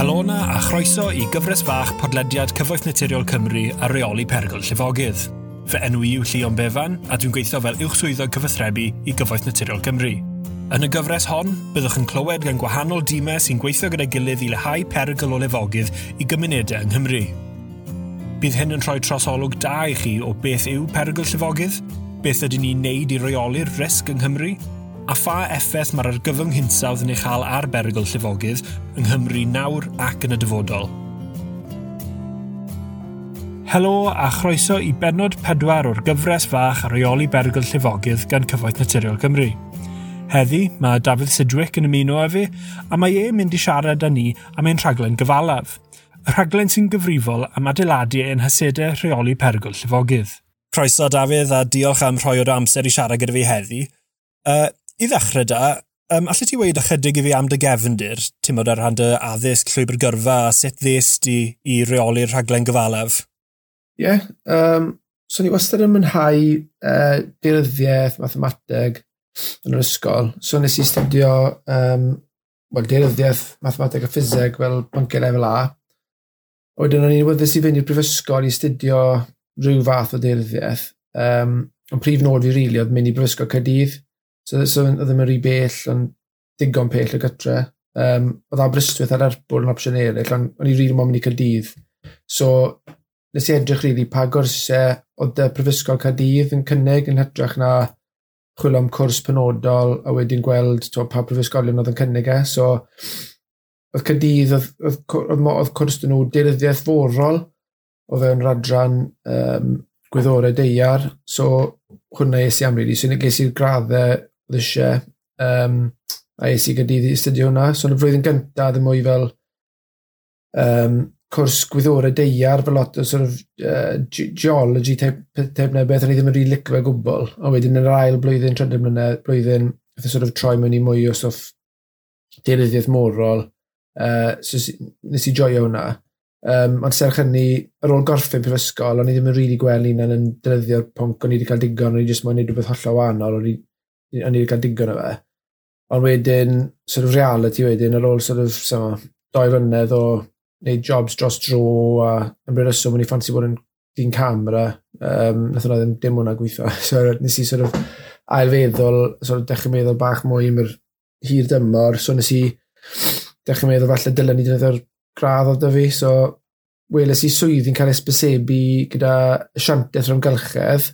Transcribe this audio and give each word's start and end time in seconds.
Helona 0.00 0.46
a 0.54 0.60
chroeso 0.64 1.10
i 1.12 1.26
gyfres 1.28 1.60
fach 1.60 1.90
podlediad 2.00 2.54
Cyfoeth 2.56 2.86
Naturiol 2.86 3.26
Cymru 3.28 3.66
a 3.84 3.88
reoli 3.92 4.24
pergol 4.24 4.62
llifogydd. 4.64 5.26
Fy 5.68 5.80
enw 5.84 6.00
i'w 6.08 6.22
Llion 6.24 6.56
Befan 6.56 6.96
a 7.12 7.18
dwi'n 7.20 7.34
gweithio 7.34 7.60
fel 7.60 7.76
uwchswyddog 7.84 8.32
cyfathrebu 8.32 8.86
i 9.04 9.12
Gyfoeth 9.18 9.44
Naturiol 9.44 9.82
Cymru. 9.84 10.14
Yn 10.72 10.86
y 10.86 10.90
gyfres 10.94 11.28
hon, 11.28 11.52
byddwch 11.74 11.98
yn 12.00 12.08
clywed 12.08 12.48
gan 12.48 12.62
gwahanol 12.62 13.04
dimes 13.04 13.50
sy'n 13.50 13.60
gweithio 13.60 13.92
gyda 13.92 14.08
gilydd 14.08 14.46
i 14.46 14.48
lehau 14.54 14.88
perygl 14.88 15.36
o 15.36 15.42
lefogydd 15.44 15.92
i 16.16 16.30
gymunedau 16.32 16.80
yng 16.80 16.94
Nghymru. 16.94 17.22
Bydd 18.40 18.56
hyn 18.56 18.72
yn 18.78 18.86
rhoi 18.86 19.02
trosolwg 19.04 19.60
da 19.60 19.82
i 19.84 20.00
chi 20.00 20.16
o 20.24 20.32
beth 20.32 20.64
yw 20.72 20.88
perygl 20.96 21.28
llefogydd, 21.28 21.76
beth 22.24 22.46
ydyn 22.48 22.64
ni'n 22.64 22.86
neud 22.88 23.12
i 23.12 23.20
reoli'r 23.20 23.76
risg 23.76 24.08
yng 24.08 24.24
Nghymru, 24.24 24.54
a 25.08 25.16
pha 25.16 25.36
effaith 25.56 25.94
mae'r 25.96 26.10
argyfwng 26.12 26.52
hinsawdd 26.54 27.04
yn 27.04 27.14
ei 27.14 27.20
chael 27.20 27.44
ar 27.46 27.68
berygl 27.72 28.04
llifogydd 28.04 28.64
yng 28.98 29.06
Nghymru 29.06 29.44
nawr 29.48 29.86
ac 30.02 30.26
yn 30.28 30.36
y 30.36 30.40
dyfodol. 30.42 30.90
Helo 33.70 34.10
a 34.10 34.26
chroeso 34.34 34.80
i 34.82 34.90
benod 34.90 35.36
pedwar 35.44 35.86
o'r 35.86 36.00
gyfres 36.06 36.48
fach 36.50 36.80
ar 36.88 36.94
reoli 36.96 37.28
berygl 37.30 37.62
llifogydd 37.62 38.24
gan 38.32 38.48
Cyfoeth 38.50 38.80
Naturiol 38.82 39.18
Cymru. 39.22 39.52
Heddi, 40.30 40.64
mae 40.82 40.98
Dafydd 41.02 41.30
Sidwick 41.30 41.78
yn 41.78 41.86
ymuno 41.86 42.18
â 42.18 42.26
fi, 42.30 42.44
a 42.90 42.98
mae 42.98 43.14
e'n 43.18 43.38
mynd 43.38 43.54
i 43.54 43.60
siarad 43.62 44.02
â 44.06 44.10
ni 44.10 44.32
am 44.58 44.66
ein 44.66 44.78
rhaglen 44.82 45.14
gyfalaf. 45.18 45.78
Y 46.26 46.34
rhaglen 46.34 46.70
sy'n 46.70 46.90
gyfrifol 46.90 47.46
am 47.46 47.70
adeiladu 47.70 48.24
ein 48.26 48.42
hysedau 48.42 48.98
rheoli 48.98 49.36
perygl 49.38 49.74
llifogydd. 49.74 50.34
Croeso, 50.74 51.06
Dafydd, 51.10 51.50
a 51.54 51.64
diolch 51.66 52.02
am 52.06 52.18
rhoi 52.18 52.40
o'r 52.42 52.50
amser 52.54 52.86
i 52.86 52.94
siarad 52.94 53.22
gyda 53.22 53.34
fi 53.34 53.46
heddi. 53.48 53.80
Uh, 54.46 54.66
I 55.00 55.06
ddechrau 55.08 55.46
da, 55.48 55.80
um, 56.12 56.26
allai 56.28 56.44
ti 56.44 56.58
weid 56.60 56.76
ychydig 56.76 57.16
i 57.16 57.22
fi 57.24 57.30
am 57.32 57.46
dy 57.48 57.56
gefndir, 57.62 58.20
ti'n 58.44 58.58
modd 58.58 58.68
ar 58.68 58.82
hand 58.84 59.00
y 59.00 59.06
addysg 59.16 59.70
llwybr 59.72 59.96
gyrfa, 60.02 60.34
sut 60.52 60.76
ddes 60.82 61.14
i, 61.32 61.36
i 61.64 61.78
reoli'r 61.88 62.28
rhaglen 62.34 62.66
gyfalaf? 62.68 63.22
Ie, 63.96 64.04
yeah, 64.04 64.26
um, 64.52 64.90
so 65.24 65.40
ni 65.40 65.52
wastad 65.54 65.86
yn 65.86 65.94
mynhau 65.94 66.42
uh, 66.52 67.16
diryddiaeth, 67.40 68.18
mathemateg 68.20 69.00
yn 69.64 69.78
yr 69.78 69.80
ysgol. 69.80 70.28
So 70.44 70.60
nes 70.60 70.76
i 70.82 70.84
studio 70.84 71.32
um, 71.64 72.04
well, 72.68 72.90
diryddiaeth, 72.92 73.46
mathemateg 73.64 74.04
a 74.04 74.12
ffiseg 74.12 74.60
fel 74.60 74.82
bynciau 74.92 75.24
lefel 75.24 75.48
A. 75.48 75.54
Oedden 76.80 77.08
o'n 77.08 77.16
i'n 77.16 77.24
wyddus 77.30 77.56
i 77.56 77.64
fynd 77.64 77.80
i'r 77.80 77.88
brifysgol 77.88 78.44
i 78.44 78.52
studio 78.52 79.00
rhyw 79.64 79.80
fath 79.88 80.18
o 80.18 80.20
diryddiaeth. 80.20 80.90
Um, 81.16 81.58
ond 81.88 82.04
prif 82.04 82.20
nod 82.20 82.44
fi 82.44 82.52
rili 82.52 82.68
really, 82.68 82.84
oedd 82.84 82.92
mynd 82.92 83.14
i 83.14 83.16
brifysgol 83.16 83.48
Cadydd 83.48 83.96
So, 84.48 84.64
so 84.64 84.86
oedd 84.86 85.02
ddim 85.04 85.22
yn 85.22 85.28
rhy 85.28 85.38
bell, 85.44 85.76
ond 85.92 86.10
digon 86.60 86.90
pell 86.92 87.14
o 87.16 87.20
gytre. 87.22 87.58
Um, 88.00 88.32
oedd 88.52 88.62
Aberystwyth 88.62 89.12
ar 89.16 89.26
Erbwl 89.26 89.66
yn 89.66 89.72
opsiwn 89.72 89.98
eraill, 89.98 90.34
ond 90.36 90.60
o'n 90.60 90.70
i 90.70 90.74
rili 90.76 90.94
mo'n 90.94 91.10
mynd 91.10 91.20
i 91.20 91.22
Cadydd. 91.24 91.72
So, 92.30 92.50
nes 93.34 93.48
i 93.50 93.56
edrych 93.56 93.82
rili 93.84 94.04
really, 94.04 94.10
pa 94.10 94.26
gorsau 94.30 94.94
oedd 95.24 95.42
y 95.42 95.48
Prifysgol 95.56 95.98
Cadydd 96.02 96.54
yn 96.56 96.62
cynnig 96.68 97.10
yn 97.10 97.20
hytrach 97.22 97.56
na 97.60 97.72
chwilio 98.60 98.82
am 98.82 98.88
cwrs 98.92 99.20
penodol 99.26 99.98
a 100.04 100.14
wedyn 100.14 100.42
gweld 100.44 100.88
to, 100.92 101.06
pa 101.10 101.24
prifysgolion 101.26 101.80
oedd 101.80 101.92
yn 101.92 101.98
cynnig 101.98 102.30
e. 102.30 102.38
So, 102.48 102.72
oedd 103.96 104.06
Cadydd, 104.06 104.54
oedd, 104.56 104.72
oedd, 104.86 105.02
oedd, 105.18 105.46
oedd 105.56 105.74
cwrs 105.80 106.00
dyn 106.02 106.14
nhw 106.14 106.24
diryddiaeth 106.34 106.84
forol 106.86 107.42
o 108.10 108.18
fewn 108.20 108.42
radran 108.44 109.00
um, 109.34 109.76
gwyddorau 110.14 110.54
deiar. 110.56 111.06
So, 111.26 111.80
hwnna 112.18 112.44
es 112.46 112.60
i 112.62 112.68
am 112.68 112.78
rili. 112.78 112.94
Really. 112.94 113.00
So, 113.00 113.22
ges 113.24 113.40
i'r 113.42 113.54
graddau 113.56 114.18
ddisiau. 114.50 115.00
Um, 115.40 115.80
a 116.40 116.50
es 116.54 116.66
i 116.70 116.74
gydydd 116.76 117.08
i 117.10 117.16
studio 117.20 117.50
hwnna. 117.50 117.70
So, 117.76 117.88
yn 117.88 117.96
y 117.96 118.00
flwyddyn 118.00 118.24
gyntaf, 118.24 118.74
ddim 118.74 118.86
mwy 118.88 119.02
fel 119.04 119.26
um, 120.60 121.00
cwrs 121.30 121.60
gwyddorau 121.70 122.14
deiar 122.16 122.64
fel 122.66 122.76
lot 122.78 122.98
o 122.98 123.04
sort 123.06 123.26
of, 123.28 123.38
uh, 123.62 124.00
geology 124.10 124.96
type, 124.98 125.22
type 125.38 125.70
neu 125.74 125.86
beth 125.86 126.06
o'n 126.06 126.14
i 126.14 126.18
ddim 126.18 126.30
yn 126.32 126.36
rili 126.36 126.56
licio 126.56 126.74
fe 126.74 126.82
gwbl. 126.86 127.30
A 127.38 127.52
wedyn 127.54 127.78
yn 127.78 127.84
yr 127.84 127.94
ail 127.94 128.20
blwyddyn, 128.22 128.56
trydydd 128.58 128.84
mlynedd, 128.84 129.22
blwyddyn, 129.26 129.72
oedd 129.98 130.08
e 130.08 130.12
sort 130.12 130.26
of 130.26 130.34
troi 130.38 130.56
mewn 130.58 130.76
i 130.76 130.82
mwy 130.82 131.06
o 131.10 131.16
stuff 131.16 131.50
deryddiaeth 132.46 132.90
morol. 132.90 133.44
Uh, 134.00 134.38
so, 134.46 134.58
nes 135.12 135.28
i 135.28 135.34
joio 135.36 135.66
hwnna. 135.66 135.88
Um, 136.40 136.78
ond 136.88 136.96
serch 136.96 137.18
hynny, 137.20 137.46
ar 137.84 137.92
ôl 137.92 138.04
gorffen 138.08 138.40
prifysgol, 138.40 139.02
o'n 139.02 139.10
i 139.10 139.14
ddim 139.14 139.28
yn 139.28 139.34
rili 139.36 139.58
really 139.58 139.58
gweld 139.60 139.90
un 139.90 140.14
yn 140.16 140.28
defnyddio'r 140.40 140.86
pwnc, 140.96 141.26
o'n 141.26 141.34
i 141.34 141.36
wedi 141.36 141.48
cael 141.50 141.60
digon, 141.60 141.98
o'n 141.98 142.00
i 142.00 142.08
jyst 142.08 142.24
moyn 142.24 142.40
neud 142.40 142.48
rhywbeth 142.48 142.70
hollol 142.72 142.96
wahanol, 142.96 143.36
o'n 143.36 143.50
i 143.50 143.58
a 144.18 144.30
ni 144.30 144.42
wedi 144.42 144.50
cael 144.50 144.62
digon 144.64 144.92
o 144.94 144.98
fe. 144.98 145.14
Ond 145.94 146.06
wedyn, 146.06 146.60
sort 146.86 147.08
of 147.08 147.16
reality 147.16 147.66
wedyn, 147.66 147.96
ar 147.98 148.06
ôl 148.06 148.22
sort 148.22 148.42
of, 148.44 148.52
so, 148.54 148.94
doi 149.34 149.48
flynedd 149.50 149.94
o 149.94 150.04
wneud 150.60 150.84
jobs 150.84 151.16
dros 151.18 151.38
dro 151.42 151.62
a 152.04 152.12
yn 152.48 152.56
bryd 152.56 152.70
yswm 152.72 152.98
o'n 152.98 153.04
i 153.04 153.08
ffansi 153.08 153.34
bod 153.34 153.48
yn 153.48 153.56
dyn 153.98 154.12
camera, 154.14 154.66
um, 155.00 155.48
nath 155.54 155.66
hwnna 155.66 155.80
ddim 155.80 155.96
dim 156.02 156.20
hwnna 156.20 156.36
gweithio. 156.38 156.70
so 156.88 157.02
nes 157.18 157.38
i 157.40 157.46
sort 157.48 157.66
of 157.66 157.74
ailfeddwl, 158.38 159.00
sort 159.22 159.42
of 159.42 159.48
dechrau 159.48 159.74
meddwl 159.74 159.98
bach 159.98 160.22
mwy 160.28 160.50
am 160.50 160.60
yr 160.64 160.74
hir 161.26 161.48
dymor, 161.50 161.98
so 161.98 162.14
nes 162.16 162.30
i 162.36 162.44
dechrau 163.48 163.70
meddwl 163.70 163.90
falle 163.90 164.14
dylen 164.14 164.38
ni 164.38 164.46
ddefnyddio'r 164.46 164.80
gradd 165.18 165.50
o 165.50 165.56
dyfu, 165.64 165.86
so 165.94 166.12
weles 166.94 167.24
i 167.26 167.30
swyddi'n 167.32 167.76
cael 167.76 167.92
esbysebu 167.92 168.62
gyda 168.94 169.14
siantaeth 169.56 170.10
rhwng 170.10 170.22
gylchedd. 170.26 170.90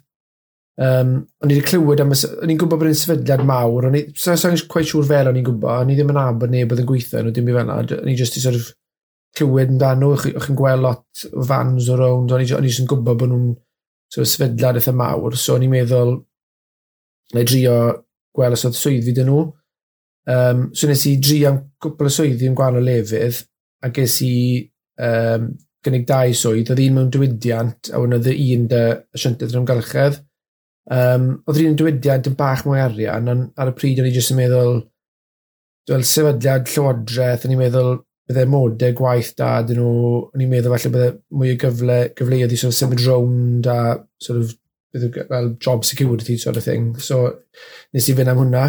Um, 0.77 1.13
o'n 1.41 1.49
i 1.49 1.55
wedi 1.57 1.65
clywed 1.65 2.03
am, 2.03 2.11
o'n 2.13 2.51
i'n 2.53 2.59
gwybod 2.61 2.83
bod 2.83 2.91
yn 2.91 2.99
sefydliad 3.01 3.45
mawr, 3.49 3.87
o'n 3.89 3.95
i, 3.97 4.03
so 4.21 4.35
so 4.37 4.51
quite 4.69 4.91
siŵr 4.91 5.07
fel 5.09 5.31
o'n 5.31 5.39
i'n 5.41 5.47
gwybod, 5.47 5.71
o'n 5.73 5.93
i 5.93 5.97
ddim 5.97 6.13
yn 6.13 6.19
abod 6.21 6.53
neb 6.53 6.75
oedd 6.75 6.83
yn 6.83 6.89
gweithio 6.91 7.23
nhw, 7.23 7.33
dim 7.33 7.49
i 7.49 7.55
fel 7.57 7.71
na, 7.71 7.79
o'n 7.81 8.11
i 8.13 8.17
just 8.19 8.37
i 8.37 8.43
sort 8.45 8.59
of 8.59 8.67
clywed 9.39 9.73
yn 9.73 9.81
dan 9.81 10.03
nhw. 10.03 10.13
o'ch 10.13 10.45
chi'n 10.45 10.59
gweld 10.59 10.85
lot 10.85 11.25
o 11.33 11.47
fans 11.49 11.89
o 11.89 11.97
rownd, 11.97 12.35
o'n 12.37 12.45
i 12.45 12.49
just 12.51 12.83
yn 12.85 12.91
gwybod 12.93 13.23
bod 13.23 13.33
nhw'n 13.33 13.55
sort 14.13 14.27
of 14.27 14.33
sefydliad 14.35 14.81
eitha 14.83 14.95
mawr, 15.01 15.39
so 15.41 15.57
o'n 15.57 15.65
i'n 15.65 15.73
meddwl, 15.73 16.13
na 17.33 17.41
i 17.41 17.49
drio 17.49 17.79
gweld 18.37 18.59
os 18.59 18.69
oedd 18.69 18.77
swyddi 18.77 19.17
dyn 19.17 19.31
nhw. 19.33 19.47
Um, 20.37 20.63
so 20.77 20.91
nes 20.91 21.07
i 21.09 21.17
dri 21.23 21.41
am 21.49 21.63
gwbl 21.81 22.11
o 22.11 22.13
swyddi 22.13 22.51
yn 22.51 22.59
gwahanol 22.59 22.85
lefydd, 22.85 23.41
a 23.81 23.95
ges 23.97 24.21
i 24.27 24.35
um, 25.01 25.55
gynnig 25.87 26.05
dau 26.05 26.37
swydd, 26.37 26.73
oedd 26.75 26.85
un 26.85 26.97
mewn 26.99 27.11
diwydiant, 27.15 27.95
a 27.95 28.01
wnaeth 28.03 28.33
un 28.35 28.71
dy 28.71 28.87
asiantaeth 29.17 29.55
yn 29.55 29.63
amgylchedd, 29.63 30.25
Um, 30.87 31.31
oedd 31.49 31.57
rhywun 31.59 31.79
diwydiad 31.79 32.29
yn 32.31 32.37
bach 32.39 32.63
mwy 32.67 32.79
arian, 32.79 33.31
ond 33.33 33.47
ar 33.59 33.73
y 33.73 33.79
pryd 33.79 33.99
o'n 33.99 34.07
i 34.07 34.13
jyst 34.15 34.31
yn 34.35 34.39
meddwl, 34.39 34.77
wel, 35.91 36.05
sefydliad 36.07 36.69
llywodraeth, 36.71 37.47
o'n 37.47 37.55
i'n 37.57 37.63
meddwl 37.63 37.97
bydde 38.27 38.45
modau 38.51 38.95
gwaith 38.99 39.33
da, 39.39 39.49
dyn 39.67 39.81
nhw, 39.81 40.21
o'n 40.31 40.45
i'n 40.45 40.53
meddwl 40.53 40.75
falle 40.75 40.93
bydde 40.95 41.09
mwy 41.35 41.55
o 41.55 41.59
gyfle, 41.63 41.99
gyfleoedd 42.19 42.55
i 42.55 42.61
sort 42.61 42.75
of 42.75 42.79
symud 42.79 43.03
rownd 43.07 43.71
a 43.71 43.79
sort 44.23 44.45
of, 44.45 44.55
bydde, 44.95 45.27
well, 45.31 45.51
job 45.63 45.85
security 45.87 46.39
sort 46.39 46.59
of 46.59 46.67
thing. 46.67 46.93
So, 47.03 47.25
nes 47.95 48.07
i 48.11 48.17
fynd 48.19 48.31
am 48.31 48.45
hwnna. 48.45 48.65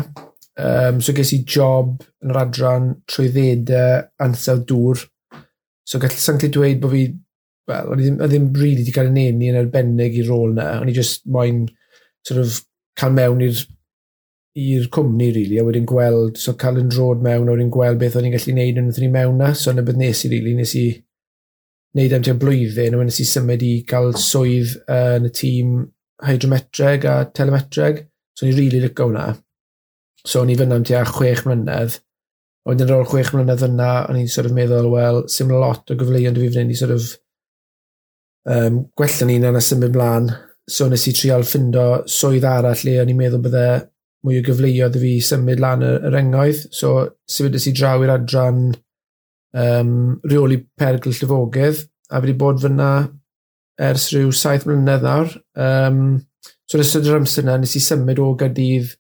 Um, 0.57 1.01
so, 1.06 1.13
ges 1.13 1.35
i 1.38 1.44
job 1.45 2.01
yn 2.25 2.33
yr 2.33 2.41
adran 2.47 2.91
trwy 3.09 3.29
ddedau 3.33 4.07
ansawdd 4.25 4.66
dŵr. 4.69 5.06
So, 5.85 6.01
gall 6.01 6.17
sa'n 6.17 6.41
gallu 6.41 6.53
dweud 6.57 6.81
bod 6.81 6.97
fi, 6.97 7.07
wel, 7.69 7.91
o'n 7.94 8.01
i 8.01 8.07
ddim, 8.07 8.22
ddim 8.25 8.53
rili 8.53 8.63
really 8.63 8.85
wedi 8.88 8.95
cael 8.95 9.13
yn 9.13 9.22
eni 9.22 9.51
yn 9.53 9.59
arbennig 9.61 10.17
i 10.17 10.25
rôl 10.25 10.57
na. 10.57 10.72
O'n 10.81 10.89
i 10.89 10.97
just 10.97 11.25
moyn 11.29 11.67
sort 12.27 12.43
of 12.43 12.61
cael 12.99 13.15
mewn 13.15 13.43
i'r 13.47 13.65
i'r 14.57 14.88
cwmni, 14.93 15.27
really, 15.35 15.59
a 15.61 15.65
wedyn 15.65 15.85
gweld, 15.88 16.39
so 16.41 16.55
cael 16.57 16.79
yn 16.81 16.89
drod 16.89 17.21
mewn, 17.25 17.45
a 17.45 17.53
wedyn 17.53 17.69
gweld 17.73 17.99
beth 18.01 18.15
o'n 18.17 18.25
i'n 18.25 18.33
gallu 18.33 18.55
neud 18.57 18.79
yn 18.81 18.89
ni 18.89 19.09
mewn 19.13 19.38
na, 19.38 19.51
so 19.53 19.69
yna 19.69 19.83
beth 19.85 19.99
nes 20.01 20.23
i, 20.25 20.31
really, 20.33 20.55
nes 20.57 20.73
i 20.79 20.85
neud 21.97 22.15
am 22.17 22.25
tua 22.25 22.38
blwyddyn, 22.41 22.95
a 22.95 22.97
wedyn 22.97 23.11
nes 23.11 23.21
i 23.21 23.27
symud 23.29 23.65
i 23.65 23.73
gael 23.89 24.15
swydd 24.17 24.73
uh, 24.88 25.19
yn 25.19 25.29
y 25.29 25.31
tîm 25.38 25.75
hydrometreg 26.25 27.05
a 27.05 27.19
telemetreg, 27.38 28.01
so 28.33 28.47
ni'n 28.47 28.57
really 28.57 28.81
licio 28.81 29.05
hwnna. 29.11 29.27
So 30.25 30.41
o'n 30.41 30.51
i 30.51 30.57
fyna 30.57 30.81
am 30.81 30.88
tua 30.89 31.03
chwech 31.05 31.45
mlynedd, 31.45 31.99
a 32.65 32.71
wedyn 32.71 32.89
ar 32.89 33.03
ôl 33.03 33.07
chwech 33.13 33.31
mlynedd 33.35 33.65
yna, 33.69 33.91
o'n 34.09 34.18
i'n 34.24 34.33
sort 34.33 34.50
of 34.50 34.57
meddwl, 34.57 34.89
wel, 34.95 35.21
sy'n 35.31 35.53
lot 35.53 35.94
o 35.94 36.00
gyfleuon 36.01 36.33
dy 36.33 36.47
fi 36.47 36.53
fan 36.56 36.65
hyn 36.65 36.74
i 36.74 36.81
sort 36.81 36.97
of 36.97 37.13
um, 38.57 38.83
gwella 38.97 39.29
ni'n 39.29 39.50
yna 39.51 39.62
symud 39.62 39.94
mlaen, 39.94 40.33
so 40.67 40.87
nes 40.91 41.05
i 41.07 41.13
trial 41.15 41.45
ffindo 41.47 41.85
swydd 42.11 42.47
arall 42.47 42.83
le 42.85 42.97
o'n 43.01 43.11
i'n 43.13 43.19
meddwl 43.19 43.43
bydde 43.45 43.67
mwy 44.27 44.41
o 44.41 44.45
gyfleoedd 44.45 44.97
i 44.97 45.01
fi 45.03 45.11
symud 45.23 45.61
lan 45.63 45.85
yr, 45.85 46.01
yr 46.09 46.17
engoedd. 46.19 46.65
So 46.75 46.93
sefydlus 47.29 47.69
i 47.69 47.73
draw 47.77 48.03
i'r 48.03 48.13
adran 48.17 48.65
um, 49.55 49.93
reoli 50.27 50.59
pergl 50.79 51.13
llyfogydd 51.13 51.83
a 52.11 52.21
wedi 52.23 52.35
bod 52.39 52.61
fyna 52.63 52.91
ers 53.87 54.09
rhyw 54.11 54.33
saith 54.35 54.65
mlynedd 54.67 55.05
nawr. 55.05 55.35
Um, 55.55 56.01
so 56.67 56.79
nes 56.79 56.89
ystod 56.89 57.07
yr 57.07 57.21
amser 57.21 57.45
yna 57.45 57.59
nes 57.61 57.77
i 57.77 57.83
symud 57.83 58.19
o 58.23 58.33
gydydd 58.39 58.95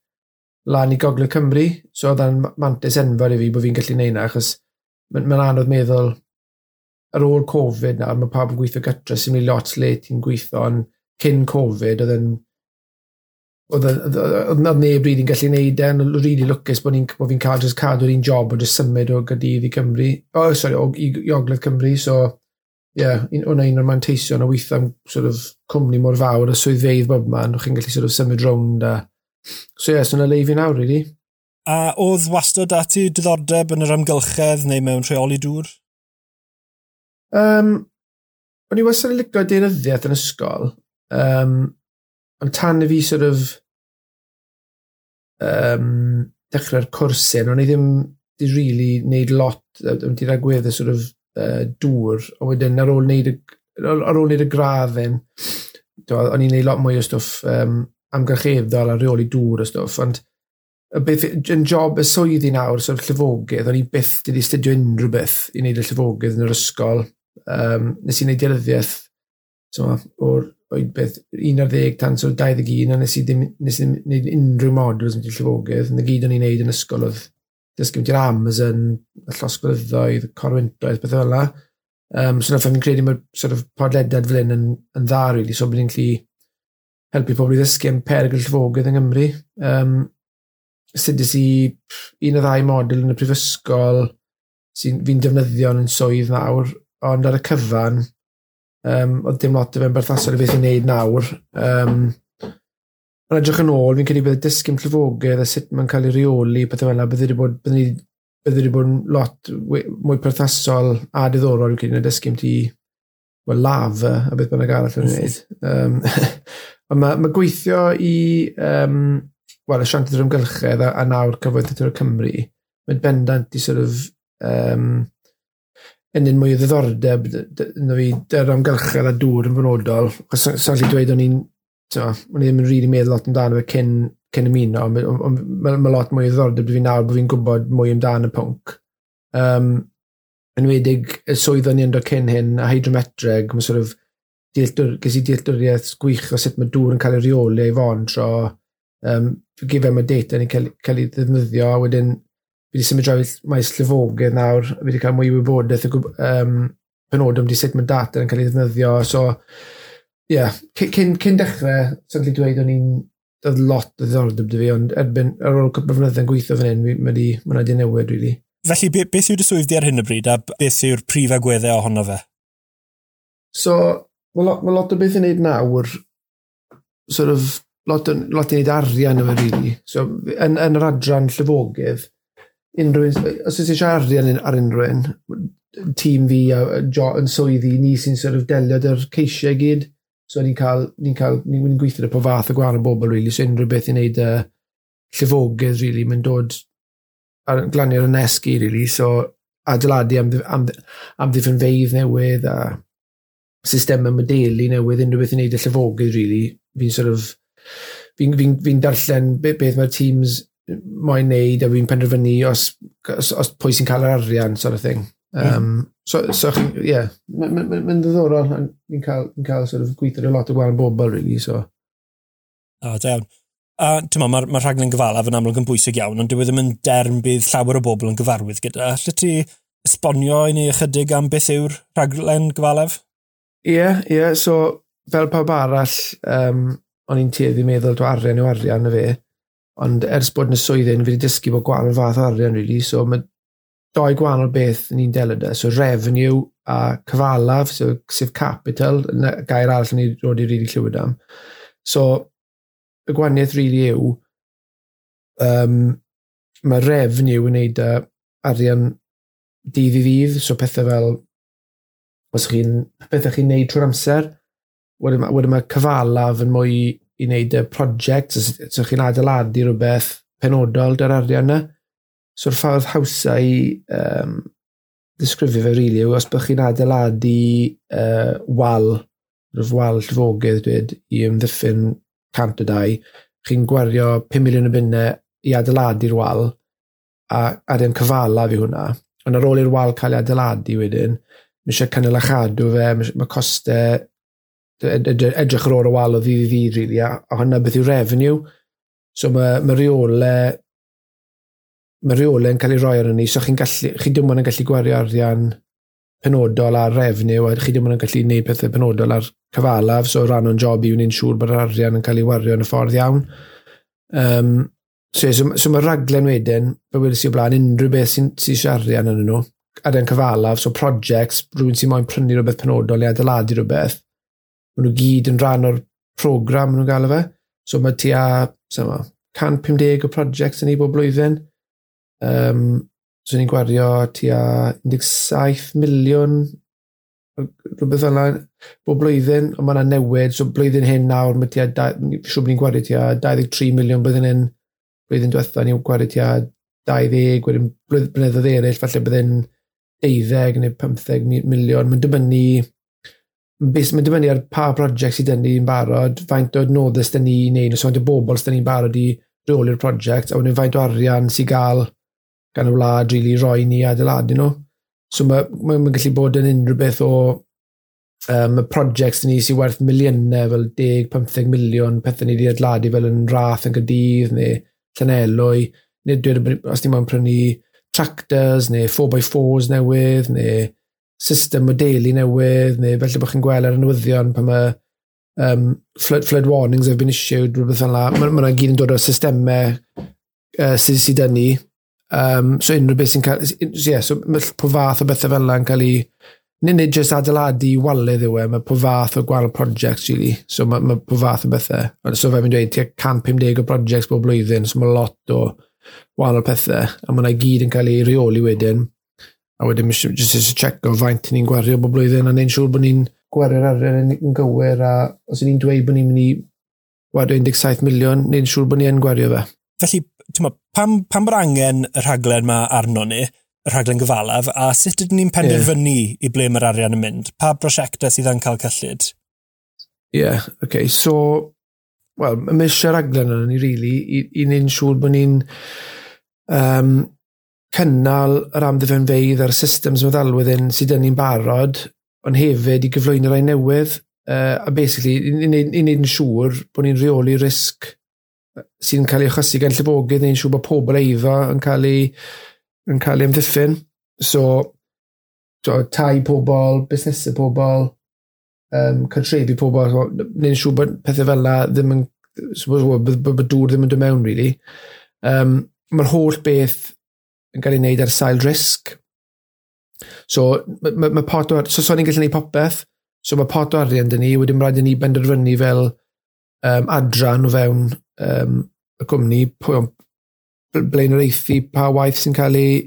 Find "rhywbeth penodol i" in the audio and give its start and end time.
322.37-323.09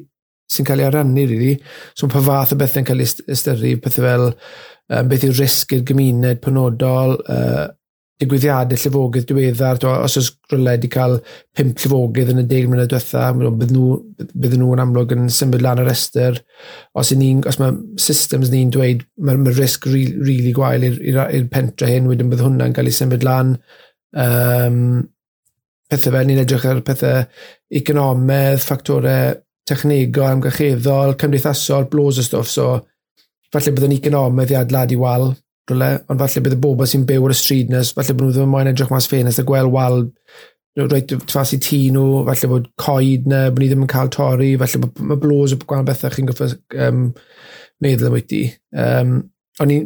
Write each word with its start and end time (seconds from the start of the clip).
sy'n 0.50 0.66
cael 0.66 0.82
ei 0.82 0.88
arannu, 0.88 1.26
really. 1.30 1.56
So, 1.94 2.08
pa 2.10 2.22
fath 2.24 2.54
o 2.54 2.60
bethau'n 2.60 2.86
cael 2.86 3.02
ei 3.02 3.10
ystyru, 3.34 3.76
pethau 3.82 4.06
fel 4.06 4.26
um, 4.30 5.10
beth 5.10 5.26
yw'r 5.28 5.38
risg 5.38 5.76
i'r 5.76 5.84
gymuned 5.86 6.42
penodol, 6.44 7.18
uh, 7.30 7.68
digwyddiadau 8.20 8.76
llyfogydd 8.76 9.26
diweddar, 9.30 9.78
to, 9.80 9.92
os 10.04 10.16
oes 10.20 10.30
rhywle 10.50 10.74
wedi 10.74 10.90
cael 10.92 11.16
pimp 11.56 11.80
llyfogydd 11.80 12.32
yn 12.34 12.42
y 12.42 12.46
deg 12.50 12.66
mlynedd 12.68 12.90
diwetha, 12.92 13.26
bydd 13.36 13.72
nhw, 13.74 13.86
bydden 14.34 14.60
nhw 14.60 14.72
yn 14.76 14.82
amlwg 14.84 15.14
yn 15.16 15.30
symud 15.34 15.64
lan 15.64 15.80
y 15.80 15.86
restr. 15.88 16.40
Os, 17.00 17.12
ni, 17.16 17.30
os 17.48 17.60
mae 17.62 17.78
systems 18.02 18.52
ni'n 18.52 18.72
dweud, 18.74 19.06
mae'r 19.24 19.40
ma 19.40 19.54
risg 19.56 19.88
rili 19.88 20.18
really 20.20 20.52
gwael 20.56 20.84
i'r 20.90 21.48
pentre 21.52 21.88
hyn, 21.88 22.10
wedyn 22.10 22.32
bydd 22.32 22.44
hwnna'n 22.44 22.76
cael 22.76 22.92
ei 22.92 22.98
symud 22.98 23.24
lan. 23.26 23.56
Um, 24.12 24.80
pethau 25.90 26.14
fel 26.14 26.28
ni'n 26.28 26.42
edrych 26.44 26.66
ar 26.68 26.84
pethau 26.86 27.24
economaidd, 27.80 28.60
ffactorau 28.62 29.38
technegol, 29.70 30.34
amgylcheddol, 30.34 31.16
cymdeithasol, 31.20 31.88
blows 31.90 32.20
o 32.20 32.26
stwff, 32.26 32.50
so 32.50 32.72
falle 33.54 33.72
bydd 33.74 33.88
yn 33.88 33.96
economaidd 33.96 34.54
i 34.54 34.58
adladu 34.58 34.98
wal, 35.00 35.30
rhywle, 35.68 35.90
ond 36.10 36.22
falle 36.22 36.44
bydd 36.44 36.56
y 36.56 36.60
bobl 36.64 36.88
sy'n 36.88 37.04
byw 37.08 37.26
ar 37.26 37.34
y 37.34 37.38
stryd 37.38 37.74
nes, 37.74 37.92
falle 37.96 38.16
bod 38.16 38.26
nhw 38.26 38.36
ddim 38.36 38.48
yn 38.48 38.54
moyn 38.54 38.70
edrych 38.70 38.92
mas 38.92 39.08
ffenest 39.10 39.42
a 39.42 39.46
gweld 39.46 39.72
wal 39.74 40.06
reit 40.78 41.12
fas 41.30 41.52
i 41.56 41.58
tŷ 41.62 41.80
nhw, 41.94 42.06
falle 42.28 42.50
bod 42.52 42.70
coed 42.80 43.26
na, 43.30 43.42
bod 43.50 43.62
ni 43.62 43.68
ddim 43.70 43.84
yn 43.84 43.90
cael 43.90 44.12
torri, 44.14 44.52
falle 44.60 44.84
bod 44.84 45.02
mae 45.10 45.20
blows 45.20 45.54
o 45.54 45.60
gwahanol 45.60 45.88
bethau 45.90 46.14
chi'n 46.14 46.30
goffa 46.30 46.50
um, 46.86 47.10
meddwl 47.84 48.10
am 48.10 48.16
wyt 48.16 48.36
Um, 48.70 49.18
ond 49.60 49.68
ni, 49.68 49.80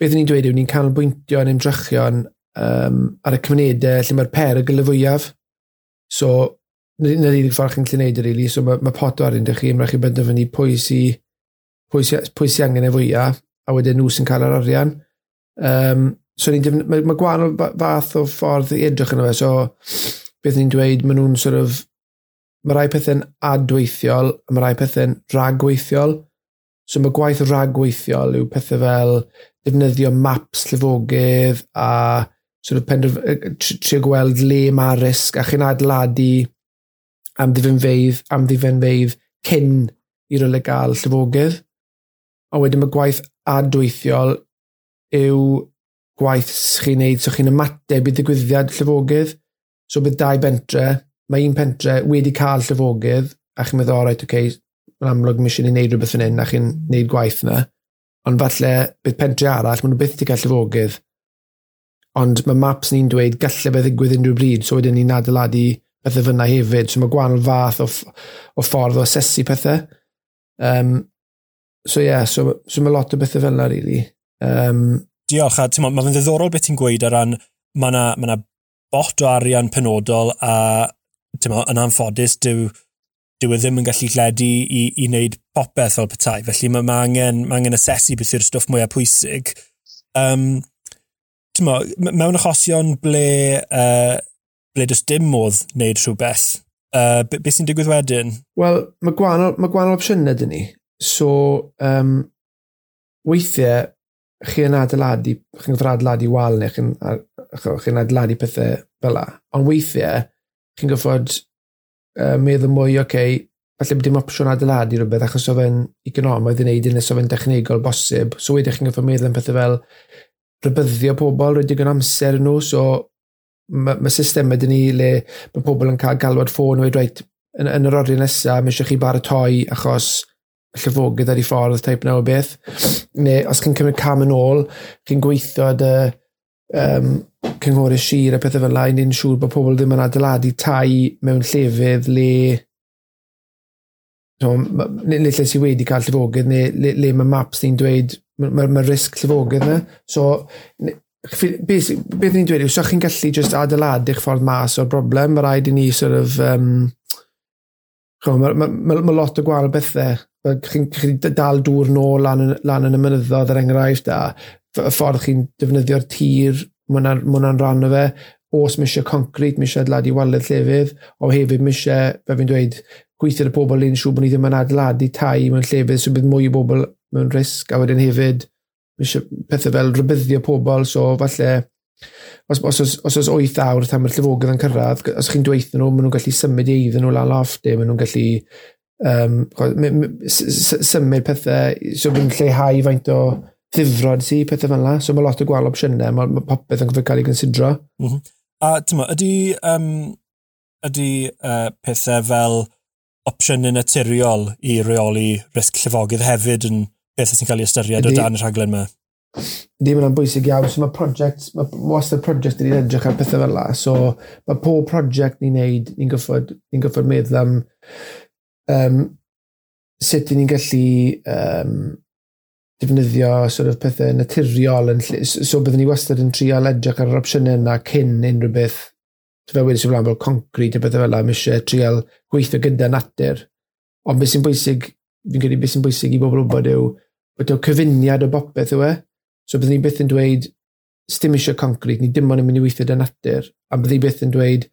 beth 0.00 0.14
ni'n 0.16 0.26
dweud 0.28 0.48
yw, 0.48 0.56
ni'n 0.56 0.68
canolbwyntio 0.68 1.40
yn 1.40 1.54
ymdrychion 1.54 2.24
um, 2.60 2.98
ar 3.24 3.36
y 3.36 3.40
cymunedau 3.46 4.02
lle 4.04 4.18
mae'r 4.18 4.30
per 4.34 4.60
y 4.60 4.64
gyda 4.68 4.84
fwyaf. 4.84 5.30
So, 6.12 6.30
na 7.00 7.14
ddim 7.14 7.54
ffordd 7.54 7.78
chi'n 7.78 7.86
gallu 7.88 8.10
yr 8.22 8.30
ili, 8.34 8.48
So, 8.52 8.62
mae, 8.66 8.82
mae 8.84 8.94
pot 8.94 9.22
o 9.22 9.28
aryn 9.28 9.46
chi, 9.46 9.72
mae'n 9.72 9.86
rhaid 9.86 9.94
chi 9.94 10.02
benderfynu 10.02 10.48
pwy 10.52 10.76
sy'n 10.78 11.14
pwy 11.94 12.04
sy, 12.06 12.20
pwy 12.34 12.50
sy 12.50 12.66
angen 12.66 12.88
y 12.88 12.92
fwyaf, 12.92 13.40
a 13.68 13.74
wedyn 13.74 14.00
nhw 14.00 14.10
sy'n 14.12 14.28
cael 14.28 14.44
yr 14.44 14.58
arian. 14.58 14.96
Um, 15.60 16.12
so 16.36 16.50
ni'n 16.50 16.64
defnyddio, 16.64 16.90
mae, 16.90 17.06
mae 17.06 17.18
gwahanol 17.18 17.54
fath 17.80 18.14
o 18.18 18.24
ffordd 18.28 18.74
i 18.74 18.84
edrych 18.88 19.14
yn 19.14 19.22
fe, 19.22 19.32
so 19.38 19.50
beth 20.44 20.58
ni'n 20.58 20.72
dweud, 20.72 21.04
mae 21.06 21.18
nhw'n 21.18 21.38
sort 21.40 21.58
of, 21.58 21.80
mae 22.64 22.78
rai 22.78 22.86
pethau'n 22.92 23.22
adweithiol, 23.44 24.32
a 24.34 24.54
mae 24.56 24.64
rai 24.64 24.76
pethau'n 24.78 25.18
ragweithiol. 25.34 26.18
So 26.90 27.00
mae 27.00 27.14
gwaith 27.16 27.40
ragweithiol 27.48 28.36
yw 28.40 28.48
pethau 28.52 28.80
fel 28.82 29.14
defnyddio 29.64 30.10
maps 30.12 30.66
llyfogydd 30.68 31.62
a 31.80 31.90
sort 32.64 32.80
of 32.80 32.88
penderf... 32.88 33.16
trio 33.60 34.00
gweld 34.04 34.42
le 34.44 34.66
mae 34.76 34.98
risg 35.00 35.38
a 35.40 35.44
chi'n 35.48 35.64
adeiladu 35.64 36.44
am 37.40 37.54
ddifenfeidd, 37.54 38.20
am 38.32 38.44
ddifenfeidd 38.48 39.16
cyn 39.48 39.86
i 40.32 40.40
rolau 40.40 40.64
gael 40.64 40.96
llyfogydd. 40.96 41.60
A 42.54 42.60
wedyn 42.60 42.84
mae 42.84 42.92
gwaith 42.92 43.22
adweithiol 43.50 44.36
yw 45.14 45.40
gwaith 46.20 46.50
chi'n 46.84 47.00
neud, 47.02 47.22
so 47.22 47.32
chi'n 47.34 47.50
ymateb 47.50 48.08
i 48.08 48.14
ddigwyddiad 48.14 48.72
llyfogydd. 48.74 49.34
So 49.90 50.02
bydd 50.04 50.18
dau 50.20 50.40
bentre, 50.42 50.84
mae 51.30 51.46
un 51.46 51.56
pentre 51.56 52.00
wedi 52.08 52.32
cael 52.34 52.62
llyfogydd, 52.64 53.32
a 53.58 53.66
chi'n 53.66 53.80
meddwl, 53.80 54.04
right, 54.08 54.22
oce, 54.22 54.28
okay, 54.28 54.52
yn 55.02 55.10
amlwg 55.10 55.40
mis 55.42 55.58
i'n 55.60 55.70
neud 55.74 55.92
rhywbeth 55.92 56.14
yn 56.18 56.26
un, 56.28 56.42
a 56.42 56.46
chi'n 56.48 56.68
neud 56.90 57.10
gwaith 57.10 57.42
yna. 57.44 57.62
Ond 58.28 58.40
falle, 58.40 58.74
bydd 59.04 59.18
pentre 59.20 59.50
arall, 59.52 59.82
maen 59.82 59.94
nhw 59.94 60.00
byth 60.00 60.14
wedi 60.16 60.28
cael 60.30 60.44
llyfogydd. 60.44 61.00
Ond 62.20 62.44
mae 62.46 62.60
maps 62.62 62.92
ni'n 62.94 63.10
dweud 63.10 63.40
gallai 63.42 63.72
fe 63.74 63.82
ddigwydd 63.82 64.14
unrhyw 64.18 64.38
bryd, 64.38 64.66
so 64.66 64.78
wedyn 64.78 64.94
ni'n 64.98 65.12
adeiladu 65.16 65.66
pethau 66.04 66.28
fyna 66.28 66.46
hefyd. 66.48 66.92
So 66.92 67.02
mae 67.02 67.10
gwahanol 67.12 67.42
fath 67.44 67.82
o, 67.82 67.88
o 68.54 68.64
ffordd 68.64 69.00
o 69.00 69.04
asesu 69.04 69.44
pethau. 69.48 69.82
Um, 70.62 70.96
so 71.86 72.00
ie, 72.00 72.06
yeah, 72.06 72.24
so, 72.24 72.60
so 72.70 72.84
mae 72.84 72.94
lot 72.94 73.12
o 73.12 73.20
bethau 73.20 73.42
fel 73.42 73.56
yna, 73.56 73.66
really. 73.72 74.04
Um, 74.42 75.04
Diolch, 75.30 75.60
a 75.60 75.68
ti'n 75.68 75.86
mae 75.86 76.04
fe'n 76.04 76.16
ddiddorol 76.16 76.50
beth 76.52 76.66
ti'n 76.66 76.78
gweud 76.78 77.04
ar 77.06 77.14
ran, 77.14 77.36
mae 77.78 77.92
yna 77.92 78.02
ma, 78.18 78.28
na, 78.28 78.40
bot 78.94 79.22
o 79.24 79.30
arian 79.30 79.70
penodol 79.72 80.32
a 80.44 80.54
ti'n 81.42 81.54
yn 81.58 81.80
anffodus 81.80 82.36
dyw, 82.44 82.68
dyw 83.42 83.54
e 83.54 83.58
ddim 83.58 83.80
yn 83.80 83.88
gallu 83.88 84.10
gledu 84.12 84.46
i, 84.46 84.84
i 84.94 85.08
wneud 85.08 85.38
popeth 85.56 85.96
fel 85.98 86.10
petai. 86.10 86.42
Felly 86.46 86.70
mae 86.74 86.86
ma 86.86 87.00
angen, 87.06 87.42
ma 87.48 87.58
angen 87.58 87.76
asesu 87.78 88.18
beth 88.20 88.34
yw'r 88.36 88.46
stwff 88.46 88.70
mwyaf 88.70 88.92
pwysig. 88.94 89.54
Um, 90.18 90.62
ti'n 91.56 91.70
mewn 92.04 92.38
achosion 92.38 92.94
ble, 93.02 93.26
uh, 93.64 94.20
ble 94.76 94.88
does 94.90 95.02
dim 95.08 95.26
modd 95.32 95.64
wneud 95.74 96.02
rhywbeth, 96.02 96.46
uh, 96.94 97.24
beth 97.24 97.42
be 97.42 97.54
sy'n 97.54 97.70
digwydd 97.70 97.90
wedyn? 97.90 98.36
Wel, 98.60 98.80
mae 99.02 99.18
gwahanol, 99.18 99.58
ma 99.58 99.70
gwahanol 99.72 99.98
opsiynau 99.98 100.38
dyn 100.38 100.54
ni. 100.54 100.62
So, 101.02 101.28
um, 101.82 102.16
weithiau, 103.26 103.90
chi 104.44 104.66
yn 104.66 104.76
adeiladu, 104.78 105.38
chi'n 105.60 105.74
gyffer 105.74 105.90
adeiladu 105.94 106.28
wal 106.32 106.58
neu 106.60 106.72
chi'n 106.74 106.92
chi 107.00 107.94
adeiladu 107.94 108.36
pethau 108.40 108.76
fel 109.02 109.16
la. 109.16 109.24
Ond 109.56 109.68
weithiau, 109.68 110.24
chi'n 110.78 110.92
gyffod 110.92 111.32
uh, 111.34 112.36
meddwl 112.40 112.72
mwy, 112.72 112.98
oce, 112.98 113.06
okay, 113.06 113.40
falle 113.80 113.98
bod 113.98 114.06
dim 114.08 114.20
opsiwn 114.20 114.52
adeiladu 114.52 115.00
rhywbeth 115.00 115.26
achos 115.28 115.48
o 115.50 115.56
fe'n 115.58 115.80
economaidd 116.10 116.62
i 116.62 116.68
wneud 116.68 116.90
yn 116.90 116.96
nes 116.98 117.10
o 117.10 117.18
fe'n 117.18 117.32
dechnegol 117.32 117.82
bosib. 117.84 118.38
So 118.38 118.58
wedi 118.58 118.74
chi'n 118.74 118.90
gyffod 118.90 119.08
meddwl 119.08 119.30
am 119.30 119.36
pethau 119.36 119.58
fel 119.58 119.80
rybyddio 120.64 121.16
pobl 121.20 121.60
rydych 121.60 121.82
yn 121.84 121.92
amser 121.92 122.40
nhw, 122.40 122.58
so 122.64 122.84
mae 123.72 123.96
ma 124.00 124.12
system 124.12 124.52
ydyn 124.54 124.72
ni 124.72 124.82
le 124.92 125.10
mae 125.54 125.64
pobl 125.64 125.90
yn 125.92 126.00
cael 126.00 126.20
galwad 126.20 126.52
ffôn 126.52 126.84
o 126.84 126.90
dweud, 126.92 127.22
yn, 127.60 127.70
yn 127.70 127.88
yr 127.88 127.98
oriau 128.02 128.20
nesaf, 128.20 128.60
mae 128.62 128.72
eisiau 128.72 128.88
chi 128.88 129.00
baratoi 129.00 129.64
achos 129.72 130.10
llyfogydd 130.80 131.30
ar 131.30 131.40
ei 131.40 131.46
ffordd 131.46 131.82
type 131.84 132.06
na 132.06 132.16
o 132.18 132.24
beth. 132.26 132.56
Neu 133.22 133.46
os 133.50 133.62
chi'n 133.62 133.76
cymryd 133.78 133.98
cam 133.98 134.24
yn 134.24 134.34
ôl, 134.34 134.64
chi'n 135.06 135.22
gweithio 135.22 135.70
dy 135.78 135.94
um, 136.80 137.10
cynghorydd 137.62 138.02
sir 138.02 138.36
a 138.36 138.40
pethau 138.42 138.64
fel 138.64 138.74
lai, 138.74 138.90
ni'n 138.96 139.14
siŵr 139.14 139.40
bod 139.42 139.52
pobl 139.54 139.78
ddim 139.78 139.94
yn 139.96 140.04
adeiladu 140.04 140.54
tai 140.58 141.16
mewn 141.22 141.44
llefydd 141.44 142.10
le 142.12 142.30
No, 144.42 144.56
le, 144.58 145.20
le 145.22 145.30
lle 145.30 145.44
sydd 145.46 145.62
wedi 145.62 145.84
cael 145.86 146.02
llyfogydd 146.02 146.48
neu 146.50 146.72
le, 146.74 146.90
le 146.98 147.12
mae 147.14 147.28
maps 147.30 147.62
ni'n 147.62 147.76
dweud 147.78 148.16
mae'r 148.42 148.56
ma, 148.58 148.64
ma 148.74 148.82
risg 148.82 149.14
llyfogydd 149.20 149.62
yna. 149.62 149.76
So, 150.10 150.24
beth, 151.22 151.92
beth 151.94 152.34
ni'n 152.34 152.48
dweud 152.50 152.64
yw, 152.66 152.72
so 152.74 152.82
chi'n 152.84 153.00
gallu 153.00 153.30
just 153.38 153.54
adeiladu 153.56 154.10
eich 154.10 154.20
ffordd 154.20 154.44
mas 154.44 154.74
o'r 154.82 154.90
broblem, 154.90 155.36
mae 155.36 155.46
rhaid 155.46 155.70
i 155.70 155.76
ni 155.76 155.86
sort 155.94 156.18
of 156.18 156.36
um, 156.42 156.68
Mae 158.24 158.54
ma, 158.56 158.66
ma, 158.66 158.94
ma 159.04 159.12
lot 159.12 159.36
o 159.36 159.42
gwael 159.44 159.66
bethau 159.68 160.16
chi'n 160.44 160.90
chi 160.92 161.14
dal 161.24 161.62
dŵr 161.64 161.90
nôl 161.94 162.24
lan, 162.24 162.52
lan 162.68 162.88
yn 162.88 162.98
y 162.98 163.00
mynyddodd 163.00 163.52
er 163.54 163.62
enghraifft 163.62 164.10
a 164.12 164.20
y 164.76 164.92
ffordd 164.92 165.22
chi'n 165.24 165.44
defnyddio'r 165.60 166.06
tir, 166.10 166.64
mae 166.90 167.16
hwnna'n 167.22 167.60
rhan 167.60 167.86
o 167.86 167.90
fe, 167.92 168.04
os 168.54 168.78
mae 168.78 168.88
eisiau 168.88 169.06
concret, 169.08 169.58
mae 169.58 169.68
eisiau 169.68 169.84
adeiladu 169.84 170.14
waled 170.16 170.46
llefydd, 170.48 170.94
o 171.22 171.30
hefyd 171.32 171.64
mae 171.64 171.74
eisiau, 171.74 172.16
fe 172.26 172.38
fi'n 172.40 172.50
dweud, 172.50 172.80
gweithio'r 173.22 173.52
pobl 173.54 173.86
un 173.86 173.96
siw 173.98 174.12
bod 174.14 174.26
ni 174.26 174.32
ddim 174.32 174.48
yn 174.50 174.58
adeiladu 174.58 175.10
tai 175.14 175.48
mewn 175.52 175.64
llefydd 175.64 176.02
so 176.02 176.12
bydd 176.14 176.28
mwy 176.30 176.50
o 176.50 176.54
bobl 176.54 176.84
mewn 177.14 177.30
risg, 177.34 177.72
a 177.72 177.80
wedyn 177.80 178.02
hefyd, 178.02 178.48
mae 178.98 179.08
eisiau 179.08 179.44
pethau 179.50 179.78
fel 179.78 179.94
rybyddio 179.96 180.42
pobl, 180.44 180.86
so 180.90 181.14
falle, 181.20 181.52
os, 182.50 182.60
os, 182.60 182.80
os, 182.80 182.96
os 183.06 183.16
oes 183.18 183.30
8 183.54 183.62
awr 183.64 183.88
tan 183.88 184.02
mae'r 184.04 184.18
llyfogydd 184.18 184.54
yn 184.54 184.60
cyrraedd, 184.60 185.04
os 185.14 185.30
chi'n 185.32 185.46
dweithio 185.46 185.80
nhw, 185.80 185.90
maen 185.90 186.08
nhw'n 186.08 186.16
gallu 186.18 186.34
symud 186.36 186.70
i 186.70 186.78
eiddyn 186.82 187.06
nhw 187.06 187.14
lan 187.14 187.30
loft, 187.30 187.64
maen 187.64 187.88
nhw'n 187.88 188.02
gallu 188.02 188.26
um, 189.04 189.40
symud 190.28 191.26
pethau, 191.26 191.74
so 191.98 192.12
fi'n 192.14 192.30
lleihau 192.32 192.80
faint 192.86 193.10
o 193.12 193.18
ddifrod 193.74 194.24
si, 194.24 194.42
pethau 194.48 194.72
fel 194.72 194.80
yna. 194.80 194.96
So 195.02 195.16
mae 195.16 195.26
lot 195.26 195.42
o 195.42 195.48
gwael 195.48 195.68
opsiynau, 195.70 196.14
mae 196.16 196.32
ma 196.32 196.44
popeth 196.48 196.84
yn 196.84 196.92
gyfer 196.92 197.06
cael 197.06 197.22
ei 197.22 197.28
gynsidro. 197.28 197.74
Mm 198.02 198.10
-hmm. 198.10 198.32
A 198.64 198.80
tyma, 198.86 199.08
ydy, 199.12 199.32
um, 199.66 199.88
ydy 200.86 201.10
uh, 201.42 201.70
pethau 201.84 202.24
fel 202.24 202.58
opsiynau 203.28 203.72
naturiol 203.74 204.50
i 204.62 204.82
reoli 204.84 205.30
risg 205.56 205.80
llifogydd 205.80 206.24
hefyd 206.24 206.68
yn 206.68 206.84
beth 207.16 207.32
sy'n 207.34 207.48
cael 207.48 207.62
ei 207.62 207.68
ystyried 207.68 208.04
ydy, 208.04 208.14
o 208.14 208.22
dan 208.22 208.36
y 208.38 208.42
rhaglen 208.42 208.72
yma? 208.72 208.84
Ddim 209.82 209.98
yna'n 209.98 210.14
bwysig 210.14 210.46
iawn, 210.46 210.68
so 210.70 210.84
mae 210.84 210.92
project, 210.94 211.48
mae 211.58 211.66
wastad 211.90 212.22
project 212.22 212.60
ni'n 212.62 212.84
edrych 212.84 213.06
ar 213.08 213.16
pethau 213.18 213.42
fel 213.42 213.54
la, 213.56 213.64
so 213.74 213.94
mae 214.46 214.60
pob 214.62 214.84
project 214.90 215.40
ni'n 215.42 215.56
neud, 215.58 215.90
ni'n 215.98 216.12
gyffod, 216.12 216.54
ni 216.70 216.82
gyffod 216.84 217.08
meddwl 217.10 217.40
am 217.40 217.56
um, 218.72 219.04
sut 220.02 220.32
ni'n 220.34 220.50
gallu 220.50 220.86
um, 221.34 221.76
defnyddio 222.82 223.30
sort 223.52 223.70
of 223.70 223.78
pethau 223.82 224.16
naturiol 224.16 224.92
yn 224.92 225.02
lle, 225.04 225.22
so 225.24 225.60
byddwn 225.60 225.82
ni 225.82 225.88
wastad 225.88 226.20
yn 226.22 226.32
trio 226.34 226.58
edrych 226.70 227.00
ar 227.00 227.12
yr 227.12 227.20
opsiynau 227.20 227.58
yna 227.60 227.78
cyn 227.86 228.18
unrhyw 228.18 228.52
beth 228.54 228.80
so 229.44 229.56
fel 229.56 229.68
wedi 229.68 229.80
sy'n 229.80 229.92
flaen 229.92 230.08
fel 230.08 230.20
concrete 230.24 230.80
a 230.80 230.82
bethau 230.82 231.04
fel 231.04 231.16
am 231.18 231.32
eisiau 231.32 231.64
trial 231.68 232.02
gweithio 232.32 232.60
gyda 232.64 232.90
natur. 232.92 233.44
Ond 234.08 234.20
beth 234.20 234.32
sy'n 234.32 234.44
bwysig 234.44 234.90
fi'n 235.30 235.42
credu 235.42 235.60
beth 235.60 235.74
sy'n 235.74 235.84
bwysig 235.84 236.16
i 236.16 236.20
bobl 236.22 236.42
wybod 236.42 236.68
yw 236.72 236.90
bod 237.38 237.50
yw 237.50 237.60
cyfuniad 237.66 238.24
o 238.24 238.30
bopeth 238.32 238.74
yw 238.76 238.84
e. 238.86 238.92
So 239.48 239.60
byddwn 239.60 239.76
ni 239.76 239.84
byth 239.84 240.00
yn 240.04 240.10
dweud 240.10 240.48
stym 241.12 241.36
eisiau 241.36 241.58
concrete 241.60 242.00
ni 242.00 242.08
dim 242.14 242.30
ond 242.32 242.40
yn 242.40 242.48
mynd 242.48 242.62
i 242.62 242.64
weithio 242.64 242.86
dy 242.88 242.96
natur. 242.96 243.50
A 243.70 243.78
byddwn 243.78 243.98
ni 243.98 244.04
byth 244.06 244.24
yn 244.24 244.34
dweud 244.34 244.68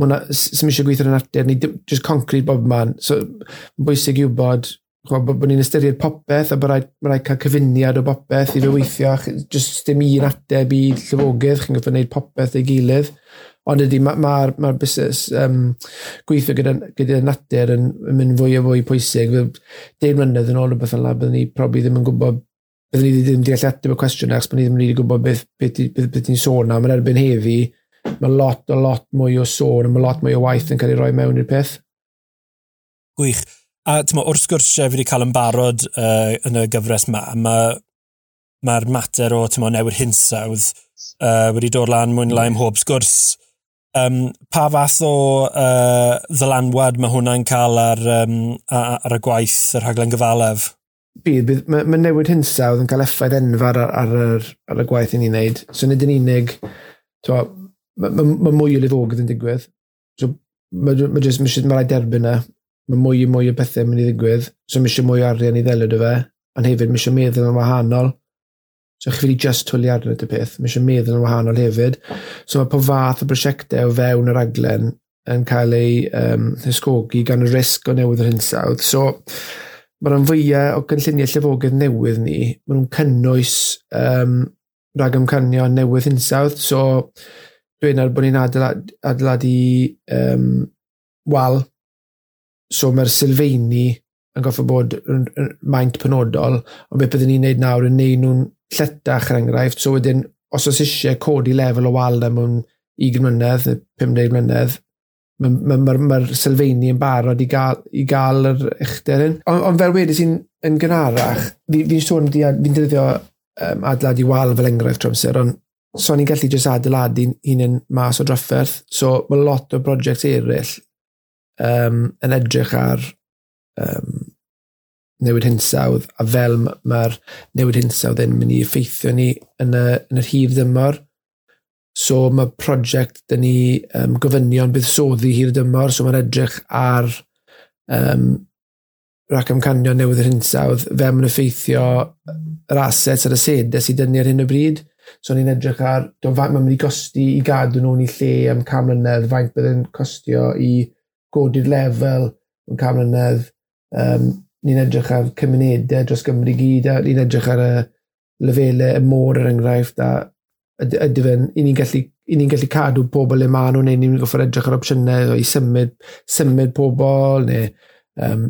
mwna, 0.00 0.20
sy'n 0.30 0.70
eisiau 0.70 0.86
gweithio 0.86 1.06
yn 1.06 1.14
natur, 1.16 1.46
ni 1.48 1.56
just 1.60 2.04
concrete 2.06 2.46
bob 2.48 2.66
man. 2.68 2.94
So, 3.02 3.20
mae'n 3.22 3.88
bwysig 3.88 4.20
i 4.20 4.28
bod, 4.28 4.68
bod 5.08 5.40
bo 5.40 5.48
ni'n 5.48 5.62
ystyried 5.62 5.98
popeth 6.00 6.52
a 6.52 6.60
bod 6.60 6.72
rhaid, 6.72 6.88
rhaid 7.06 7.26
cael 7.26 7.40
cyfuniad 7.44 8.00
o 8.00 8.04
popeth 8.06 8.56
i 8.56 8.62
fe 8.64 8.72
weithio, 8.72 9.16
just 9.52 9.86
dim 9.88 10.04
un 10.04 10.28
ateb 10.28 10.74
i 10.76 10.82
llyfogydd, 10.94 11.62
chi'n 11.64 11.78
gyffo'n 11.78 11.96
gwneud 11.96 12.10
popeth 12.12 12.58
ei 12.58 12.66
gilydd. 12.66 13.12
Ond 13.66 13.82
ydy, 13.82 13.98
mae'r 13.98 14.20
ma, 14.22 14.34
ma, 14.46 14.50
ma 14.62 14.74
busnes 14.78 15.24
um, 15.34 15.72
gweithio 16.28 16.54
gyda, 16.54 16.76
gyda 16.98 17.22
natur 17.26 17.72
yn, 17.74 17.88
yn 18.12 18.20
mynd 18.20 18.36
fwy 18.38 18.54
a 18.54 18.60
fwy 18.62 18.84
pwysig. 18.86 19.32
Fe 19.32 20.04
deud 20.04 20.20
mlynedd 20.20 20.52
yn 20.52 20.60
ôl 20.60 20.76
o 20.76 20.78
beth 20.78 20.94
yna, 20.94 21.16
byddwn 21.16 21.34
ni 21.34 21.48
probi 21.50 21.82
ddim 21.82 21.98
yn 21.98 22.06
gwybod 22.06 22.44
byddwn 22.94 23.16
ni 23.16 23.24
ddim 23.24 23.42
deall 23.46 23.66
ateb 23.66 23.96
y 23.96 23.98
cwestiwn 23.98 24.36
achos 24.36 24.52
byddwn 24.52 24.78
ni 24.78 24.86
ddim 24.86 24.94
yn 24.94 25.00
gwybod 25.00 25.24
beth, 25.24 25.42
beth, 25.58 25.80
beth, 25.80 25.90
beth, 25.96 26.12
beth 26.14 26.28
ti'n 26.28 26.38
sôn 26.38 26.70
am 26.74 26.86
yn 26.86 26.94
erbyn 26.94 27.18
heddi 27.18 27.58
mae 28.22 28.32
lot, 28.32 28.64
a 28.70 28.78
lot 28.78 29.06
mwy 29.16 29.38
o 29.40 29.46
sôn, 29.48 29.90
mae 29.92 30.04
lot 30.04 30.24
mwy 30.24 30.36
o 30.36 30.42
waith 30.44 30.72
yn 30.72 30.80
cael 30.80 30.94
ei 30.94 31.00
roi 31.00 31.12
mewn 31.16 31.40
i'r 31.40 31.48
peth. 31.50 31.76
Gwych. 33.16 33.42
A 33.86 34.00
tyma, 34.02 34.24
wrth 34.26 34.42
sgwrs 34.48 34.72
fi 34.74 34.88
wedi 34.90 35.06
cael 35.06 35.24
yn 35.28 35.34
barod 35.34 35.84
uh, 35.94 36.34
yn 36.48 36.58
y 36.58 36.66
gyfres 36.72 37.06
ma, 37.12 37.22
mae'r 37.38 37.76
ma, 38.66 38.98
mater 38.98 39.34
o 39.36 39.44
tyma, 39.52 39.70
newid 39.70 39.94
hinsawdd 40.00 40.72
uh, 41.22 41.52
wedi 41.54 41.70
dod 41.72 41.92
lan 41.92 42.14
mwyn 42.16 42.34
lai 42.34 42.48
mhob 42.52 42.80
sgwrs. 42.82 43.36
Um, 43.96 44.32
pa 44.52 44.66
fath 44.68 44.98
o 45.06 45.12
uh, 45.46 46.16
ddylanwad 46.28 46.98
mae 47.00 47.12
hwnna'n 47.14 47.46
cael 47.48 47.78
ar, 47.80 48.02
um, 48.24 48.34
ar 48.68 49.14
y 49.16 49.20
gwaith 49.24 49.60
yr 49.78 49.86
rhaglen 49.86 50.12
gyfalef? 50.12 50.72
Bydd, 51.24 51.46
bydd 51.48 51.70
mae, 51.72 51.86
ma 51.88 52.00
newid 52.02 52.28
hinsawdd 52.28 52.82
yn 52.82 52.90
cael 52.90 53.06
effaith 53.06 53.38
enfawr 53.38 53.80
ar, 53.86 53.94
ar, 54.02 54.16
ar, 54.26 54.50
ar 54.68 54.82
y 54.82 54.88
gwaith 54.90 55.14
i 55.16 55.22
ni'n 55.22 55.38
neud. 55.38 55.62
So 55.70 55.88
nid 55.88 56.04
yn 56.04 56.12
unig, 56.18 56.58
mae 58.02 58.12
ma, 58.12 58.26
ma 58.46 58.52
mwy 58.54 58.76
o 58.78 58.82
lifogydd 58.82 59.24
yn 59.24 59.30
digwydd. 59.30 59.66
So, 60.20 60.32
mae 60.72 61.08
ma 61.12 61.22
jyst, 61.24 61.42
mae 61.42 61.68
ma 61.68 61.78
rhaid 61.78 61.90
derbyn 61.92 62.28
e. 62.28 62.34
yna. 62.34 62.36
Mae 62.92 63.02
mwy 63.02 63.24
o 63.26 63.30
mwy 63.32 63.50
o 63.50 63.56
bethau 63.56 63.82
yn 63.82 63.90
mynd 63.90 64.04
i 64.04 64.06
ddigwydd. 64.10 64.50
So, 64.70 64.80
mae 64.80 64.92
eisiau 64.92 65.08
mwy 65.08 65.24
o 65.24 65.30
arian 65.30 65.58
i 65.58 65.64
ddelyd 65.66 65.96
o 65.96 66.02
fe. 66.02 66.14
Ond 66.56 66.70
hefyd, 66.70 66.92
mae 66.92 67.00
eisiau 67.00 67.16
meddwl 67.16 67.50
yn 67.50 67.58
wahanol. 67.58 68.12
So, 69.02 69.10
chi 69.12 69.26
wedi 69.26 69.38
just 69.46 69.66
twli 69.68 69.90
arno 69.92 70.14
y 70.14 70.28
peth. 70.30 70.56
Mae 70.60 70.70
eisiau 70.70 70.86
meddwl 70.86 71.18
yn 71.18 71.24
wahanol 71.24 71.58
hefyd. 71.60 71.98
So, 72.44 72.60
mae 72.60 72.70
po 72.72 72.80
fath 72.86 73.24
o 73.24 73.28
brosiectau 73.32 73.90
o 73.90 73.96
fewn 73.96 74.32
yr 74.32 74.40
aglen 74.44 74.94
yn 75.26 75.46
cael 75.48 75.74
ei 75.74 76.04
um, 76.14 76.52
hysgogi 76.62 77.24
gan 77.26 77.42
y 77.42 77.50
risg 77.50 77.88
o 77.90 77.96
newydd 77.96 78.22
yr 78.22 78.30
hinsawdd. 78.30 78.84
So, 78.86 79.08
mae 80.00 80.12
rhan 80.12 80.28
fwyaf 80.28 80.78
o 80.78 80.84
gynlluniau 80.90 81.32
llefogydd 81.32 81.80
newydd 81.80 82.22
ni, 82.22 82.38
mae 82.62 82.76
nhw'n 82.76 82.90
cynnwys 82.94 83.56
um, 83.96 84.38
rhag 84.96 85.18
ymcanio 85.18 85.66
newydd 85.72 86.06
hinsawdd. 86.10 86.60
So, 86.62 86.84
dweud 87.86 88.02
ar 88.02 88.12
bod 88.14 88.26
ni'n 88.26 88.40
adeilad, 88.40 88.90
adeiladu 89.06 89.54
um, 90.18 90.50
wal, 91.32 91.60
so 92.72 92.90
mae'r 92.94 93.10
sylfeini 93.12 93.88
yn 94.36 94.44
goffa 94.44 94.64
bod 94.68 94.96
yn 94.98 95.26
maint 95.72 95.98
penodol, 96.02 96.58
ond 96.60 97.00
beth 97.00 97.14
byddwn 97.14 97.32
ni'n 97.32 97.46
neud 97.46 97.62
nawr 97.62 97.86
yn 97.88 97.96
neud 97.98 98.22
nhw'n 98.22 98.42
lletach 98.76 99.30
er 99.30 99.40
enghraifft, 99.40 99.80
so 99.80 99.94
wedyn, 99.94 100.24
os 100.54 100.66
oes 100.68 100.82
eisiau 100.84 101.18
codi 101.22 101.54
lefel 101.56 101.88
o 101.88 101.94
wal 101.94 102.18
am 102.26 102.42
yn 102.42 102.58
20 103.00 103.22
mlynedd, 103.24 103.70
15 104.02 104.34
mlynedd, 104.34 104.76
mae'r 105.42 105.56
ma, 105.60 105.76
ma, 105.76 105.94
ma, 105.96 106.18
ma 106.24 106.36
sylfeini 106.36 106.92
yn 106.94 107.00
barod 107.00 107.40
i 107.44 107.48
gael, 107.50 107.82
i 107.92 108.04
gael 108.08 108.50
yr 108.52 108.66
uchder 108.72 109.24
hyn. 109.24 109.38
Ond 109.52 109.66
on 109.70 109.80
fel 109.80 109.94
wedi 109.96 110.16
sy'n 110.16 110.36
yn 110.66 110.78
gynharach, 110.80 111.50
fi'n 111.72 111.90
fi 111.92 112.00
sôn, 112.04 112.30
fi'n 112.32 112.62
dyddio 112.66 113.06
um, 113.12 113.86
adeiladu 113.88 114.28
wal 114.30 114.54
fel 114.56 114.70
enghraifft 114.70 115.04
trwy 115.04 115.12
amser, 115.12 115.40
ond 115.42 115.58
So 115.96 116.16
ni'n 116.16 116.28
gallu 116.28 116.50
jyst 116.52 116.68
adeiladu 116.70 117.30
hunain 117.46 117.80
mas 117.96 118.20
o 118.20 118.26
drafferth. 118.26 118.82
So 118.92 119.24
mae 119.30 119.42
lot 119.42 119.74
o 119.74 119.80
brosiect 119.82 120.26
eraill 120.28 120.72
um, 121.62 122.00
yn 122.24 122.36
edrych 122.36 122.74
ar 122.76 123.02
um, 123.80 124.24
newid 125.24 125.46
hinsawdd 125.48 126.08
a 126.20 126.26
fel 126.28 126.58
mae'r 126.60 127.16
newid 127.56 127.78
hinsawdd 127.80 128.20
yn 128.24 128.36
mynd 128.36 128.52
i 128.52 128.62
effeithio 128.64 129.14
ni 129.16 129.30
yn, 129.62 129.72
y, 129.72 129.84
yn 130.10 130.20
yr 130.20 130.30
hir 130.30 130.56
dymor. 130.56 131.00
So 131.96 132.26
mae 132.28 132.52
prosiect 132.60 133.22
dyn 133.32 133.40
ni 133.40 133.56
um, 133.96 134.18
gofynion 134.20 134.74
buddsoddi 134.74 135.32
hir 135.38 135.54
dymor, 135.56 135.94
so 135.94 136.04
mae'n 136.04 136.20
edrych 136.20 136.58
ar 136.68 137.08
um, 137.88 138.34
rac 139.32 139.48
amcanio 139.50 139.94
newydd 139.96 140.20
yr 140.22 140.28
hinsawdd, 140.28 140.84
fe 140.90 141.08
mae'n 141.08 141.30
effeithio 141.30 141.86
yr 142.68 142.82
assets 142.82 143.24
a'r 143.26 143.36
y 143.38 143.40
sedau 143.40 143.82
sydd 143.82 144.02
dyn 144.02 144.12
ni 144.12 144.20
ar 144.20 144.28
hyn 144.28 144.44
o 144.44 144.46
bryd. 144.50 144.84
So 145.24 145.34
ni'n 145.34 145.52
edrych 145.54 145.82
ar, 145.84 146.08
do 146.22 146.32
faint 146.34 146.54
mae'n 146.54 146.66
mynd 146.66 146.76
i 146.76 146.80
gosti 146.82 147.26
i 147.36 147.42
gadw 147.46 147.82
nhw'n 147.82 148.04
i 148.04 148.08
lle 148.16 148.32
am 148.52 148.64
cam 148.68 148.88
mlynedd, 148.90 149.28
faint 149.30 149.54
byddai'n 149.56 149.84
costio 149.96 150.50
i 150.58 150.72
godi'r 151.34 151.70
lefel 151.72 152.30
yn 152.70 152.80
cam 152.80 153.00
mlynedd. 153.00 153.46
Um, 153.96 154.30
ni'n 154.66 154.82
edrych 154.82 155.12
ar 155.14 155.30
cymunedau 155.38 156.08
dros 156.08 156.24
Gymru 156.26 156.56
gyd, 156.58 156.88
a 156.90 156.98
ni'n 157.04 157.22
edrych 157.22 157.50
ar 157.52 157.62
y 157.62 157.72
lefelau, 158.46 158.98
y 158.98 159.04
môr 159.04 159.40
er 159.40 159.50
enghraifft, 159.52 160.02
a 160.02 160.26
ydy 160.82 161.24
fe'n, 161.24 161.48
i 161.56 161.64
ni'n 161.64 161.76
gallu, 161.76 162.02
i 162.26 162.36
ni 162.36 162.48
gallu 162.50 162.68
cadw 162.70 163.06
pobl 163.12 163.38
le 163.40 163.48
maen 163.48 163.76
nhw, 163.76 163.84
neu 163.86 163.98
ni'n 164.00 164.18
goffer 164.20 164.44
edrych 164.44 164.66
ar 164.68 164.76
opsiynau, 164.76 165.36
i 165.38 165.44
symud, 165.46 165.94
symud 166.28 166.74
pobl, 166.76 167.46
neu 167.46 167.68
um, 168.26 168.48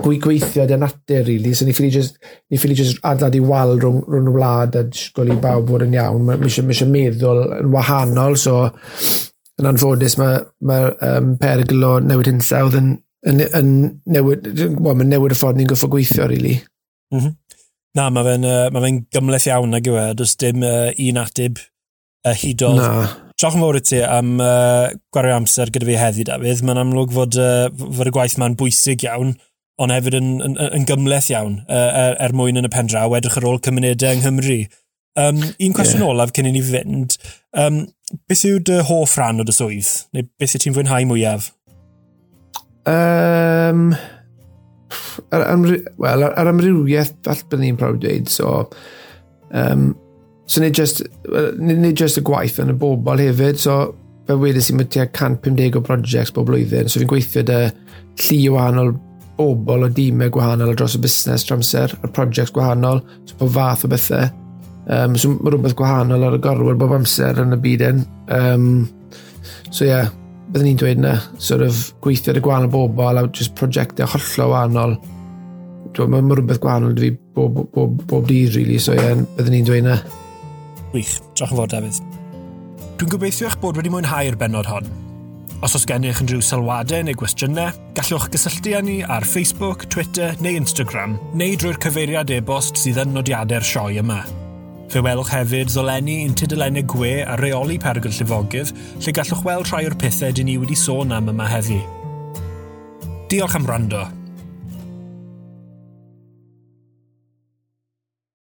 gwy 0.00 0.18
gweithio 0.22 0.64
dy 0.68 0.78
natur, 0.80 1.26
really. 1.26 1.52
So 1.54 1.66
ni 1.66 1.74
ffili 1.76 1.90
just, 1.92 2.16
ni 2.50 2.60
ffili 2.60 2.76
just 2.78 3.02
adlad 3.04 3.36
i 3.36 3.42
wal 3.44 3.76
rhwng, 3.76 4.00
rhwng 4.08 4.30
y 4.30 4.34
wlad 4.36 4.78
a 4.80 4.86
disgwyl 4.88 5.34
i 5.34 5.38
bawb 5.42 5.68
bod 5.68 5.84
yn 5.84 5.98
iawn. 5.98 6.24
Mae 6.28 6.40
eisiau 6.48 6.68
ma 6.68 6.88
meddwl 6.94 7.42
yn 7.58 7.70
wahanol, 7.74 8.38
so 8.40 8.62
yn 9.60 9.68
anffodus 9.68 10.16
mae 10.20 10.40
ma, 10.68 10.82
um, 11.10 11.34
perygl 11.40 11.84
o 11.88 11.92
newid 12.02 12.30
hinsawdd 12.30 12.78
yn, 12.80 12.94
yn, 13.28 13.44
yn 13.58 13.74
newid, 14.16 14.48
well, 14.78 14.96
mae 14.96 15.08
newid 15.10 15.36
y 15.36 15.38
ffordd 15.38 15.60
ni'n 15.60 15.70
goffo 15.74 15.90
gweithio, 15.92 16.30
really. 16.30 16.56
Mm 17.12 17.20
-hmm. 17.20 17.36
Na, 17.92 18.08
mae 18.08 18.24
fe'n 18.24 18.48
uh, 18.48 18.70
ma 18.72 18.80
fe 18.80 18.94
gymleth 19.12 19.50
iawn 19.50 19.76
ag 19.76 19.88
yw 19.90 19.98
e. 20.00 20.06
Does 20.16 20.32
dim 20.40 20.64
uh, 20.64 20.88
un 20.96 21.20
atib 21.20 21.60
uh, 21.60 22.32
hudol. 22.32 22.80
Na. 22.80 23.04
Diolch 23.36 23.58
yn 23.58 23.64
fawr 23.64 23.76
i 23.76 23.82
ti 23.84 23.98
am 24.06 24.36
uh, 24.40 24.86
gwario 25.12 25.36
amser 25.36 25.72
gyda 25.74 25.88
fi 25.90 25.98
heddi, 26.00 26.24
David. 26.24 26.62
Mae'n 26.64 26.80
amlwg 26.86 27.12
fod, 27.12 27.36
uh, 27.36 27.66
fod 27.98 28.08
y 28.08 28.14
gwaith 28.16 28.38
ma'n 28.40 28.56
bwysig 28.56 29.04
iawn 29.04 29.34
ond 29.82 29.94
hefyd 29.94 30.16
yn, 30.18 30.30
yn, 30.46 30.56
yn 30.78 30.86
gymleth 30.88 31.30
iawn 31.32 31.58
er, 31.66 32.16
er 32.22 32.34
mwyn 32.36 32.60
yn 32.60 32.68
y 32.68 32.72
pen 32.72 32.90
draw, 32.90 33.12
edrych 33.18 33.38
ar 33.40 33.48
ôl 33.50 33.60
cymunedau 33.64 34.16
yng 34.16 34.22
Nghymru. 34.24 34.60
Um, 35.18 35.42
un 35.60 35.74
cwestiwn 35.76 36.00
yeah. 36.00 36.08
olaf 36.08 36.32
cyn 36.32 36.48
i 36.48 36.54
ni 36.54 36.62
fynd, 36.64 37.18
um, 37.60 37.82
beth 38.30 38.46
yw 38.48 38.62
dy 38.64 38.78
hoff 38.88 39.18
rhan 39.18 39.42
o 39.42 39.44
dy 39.44 39.52
swydd? 39.52 39.90
Neu 40.16 40.28
beth 40.40 40.56
yw 40.56 40.62
ti'n 40.62 40.76
fwynhau 40.78 41.08
mwyaf? 41.10 41.50
Um, 42.88 43.90
ar, 45.28 45.44
ar, 45.44 45.66
well, 46.00 46.24
ar, 46.28 46.32
ar 46.40 46.52
amrywiaeth, 46.54 47.18
all 47.26 47.44
byddwn 47.44 47.66
ni'n 47.66 47.80
prawd 47.80 48.00
dweud, 48.04 48.32
so... 48.32 48.62
Um, 49.52 49.92
so 50.46 50.60
nid 50.60 50.74
just, 50.74 51.02
nid 51.60 51.96
just 51.96 52.18
y 52.20 52.24
gwaith 52.24 52.58
yn 52.62 52.72
y 52.72 52.76
bobl 52.76 53.20
hefyd, 53.20 53.60
so 53.60 53.76
fe 54.28 54.36
wedyn 54.38 54.64
sy'n 54.64 54.78
mynd 54.80 54.92
tua 54.94 55.06
150 55.08 55.78
o 55.78 55.82
projects 55.84 56.32
bob 56.34 56.48
blwyddyn, 56.48 56.88
so 56.88 57.00
fi'n 57.02 57.10
gweithio 57.10 57.44
dy 57.46 57.60
lli 58.22 58.38
o 58.48 58.56
wahanol 58.56 58.94
bobl 59.42 59.86
o 59.86 59.90
dîmau 59.90 60.30
gwahanol 60.32 60.72
ar 60.72 60.78
dros 60.78 60.96
y 60.96 61.02
busnes 61.02 61.44
dramser, 61.48 61.92
a'r 62.02 62.14
prosiect 62.14 62.54
gwahanol, 62.54 63.02
so 63.26 63.38
po 63.40 63.48
fath 63.50 63.84
o 63.86 63.90
bethau. 63.92 64.30
Um, 64.90 65.14
so 65.18 65.30
mae 65.34 65.52
rhywbeth 65.52 65.76
gwahanol 65.78 66.26
ar 66.26 66.36
y 66.38 66.42
gorwyr 66.42 66.78
bob 66.78 66.94
amser 66.96 67.38
yn 67.42 67.54
y 67.54 67.58
byd 67.62 67.84
yn. 67.88 68.02
Um, 68.34 68.66
so 69.70 69.84
ie, 69.84 69.90
yeah, 69.90 70.10
byddwn 70.52 70.68
ni'n 70.70 70.80
dweud 70.80 71.02
yna, 71.02 71.16
sort 71.42 71.66
of 71.66 71.84
gweithio 72.04 72.34
ar 72.34 72.40
y 72.40 72.44
gwahanol 72.44 72.72
bobl 72.72 73.20
a 73.20 73.26
just 73.30 73.54
prosiectau 73.58 74.10
hollol 74.14 74.54
wahanol. 74.54 74.96
Mae 75.92 76.24
ma 76.24 76.38
rhywbeth 76.38 76.62
gwahanol 76.62 76.96
fi 76.98 77.12
bob, 77.36 77.54
bob, 77.58 77.70
bob, 77.76 78.02
bob 78.10 78.26
dydd, 78.30 78.56
really, 78.58 78.80
so 78.82 78.96
ie, 78.96 79.00
yeah, 79.02 79.22
byddwn 79.36 79.58
ni'n 79.58 79.70
dweud 79.70 79.84
yna. 79.84 80.00
Wych, 80.92 81.14
drach 81.38 81.54
yn 81.54 81.62
fawr, 81.62 81.72
David. 81.72 82.02
Dwi'n 83.00 83.14
gobeithio 83.16 83.48
eich 83.48 83.58
bod 83.62 83.78
wedi 83.80 83.92
mwynhau'r 83.92 84.38
benod 84.40 84.68
hon. 84.70 84.90
Os 85.62 85.76
oes 85.78 85.84
gennych 85.86 86.18
unrhyw 86.18 86.40
sylwadau 86.42 87.04
neu 87.06 87.14
gwestiynau, 87.14 87.70
gallwch 87.94 88.24
gysylltu 88.34 88.72
â 88.74 88.80
ni 88.82 88.96
ar 89.06 89.22
Facebook, 89.22 89.84
Twitter 89.94 90.34
neu 90.42 90.56
Instagram, 90.58 91.14
neu 91.38 91.54
drwy'r 91.54 91.78
cyfeiriad 91.84 92.32
e-bost 92.34 92.80
sydd 92.80 92.98
yn 93.04 93.14
nodiadau'r 93.14 93.66
sioe 93.68 94.00
yma. 94.02 94.24
Fe 94.90 95.00
welwch 95.06 95.30
hefyd 95.30 95.70
ddolenni 95.70 96.16
un 96.26 96.34
tudalenau 96.34 96.82
gwe 96.90 97.12
a 97.22 97.36
reoli 97.38 97.78
pergyl 97.80 98.10
llifogydd, 98.16 98.74
lle 99.06 99.14
gallwch 99.14 99.44
weld 99.46 99.70
rhai 99.70 99.84
o'r 99.86 99.96
pethau 100.02 100.34
dyn 100.34 100.50
ni 100.50 100.58
wedi 100.58 100.80
sôn 100.82 101.14
am 101.14 101.30
yma 101.30 101.46
heddi. 101.54 101.78
Diolch 103.30 103.54
am 103.60 103.70
rando. 103.70 104.02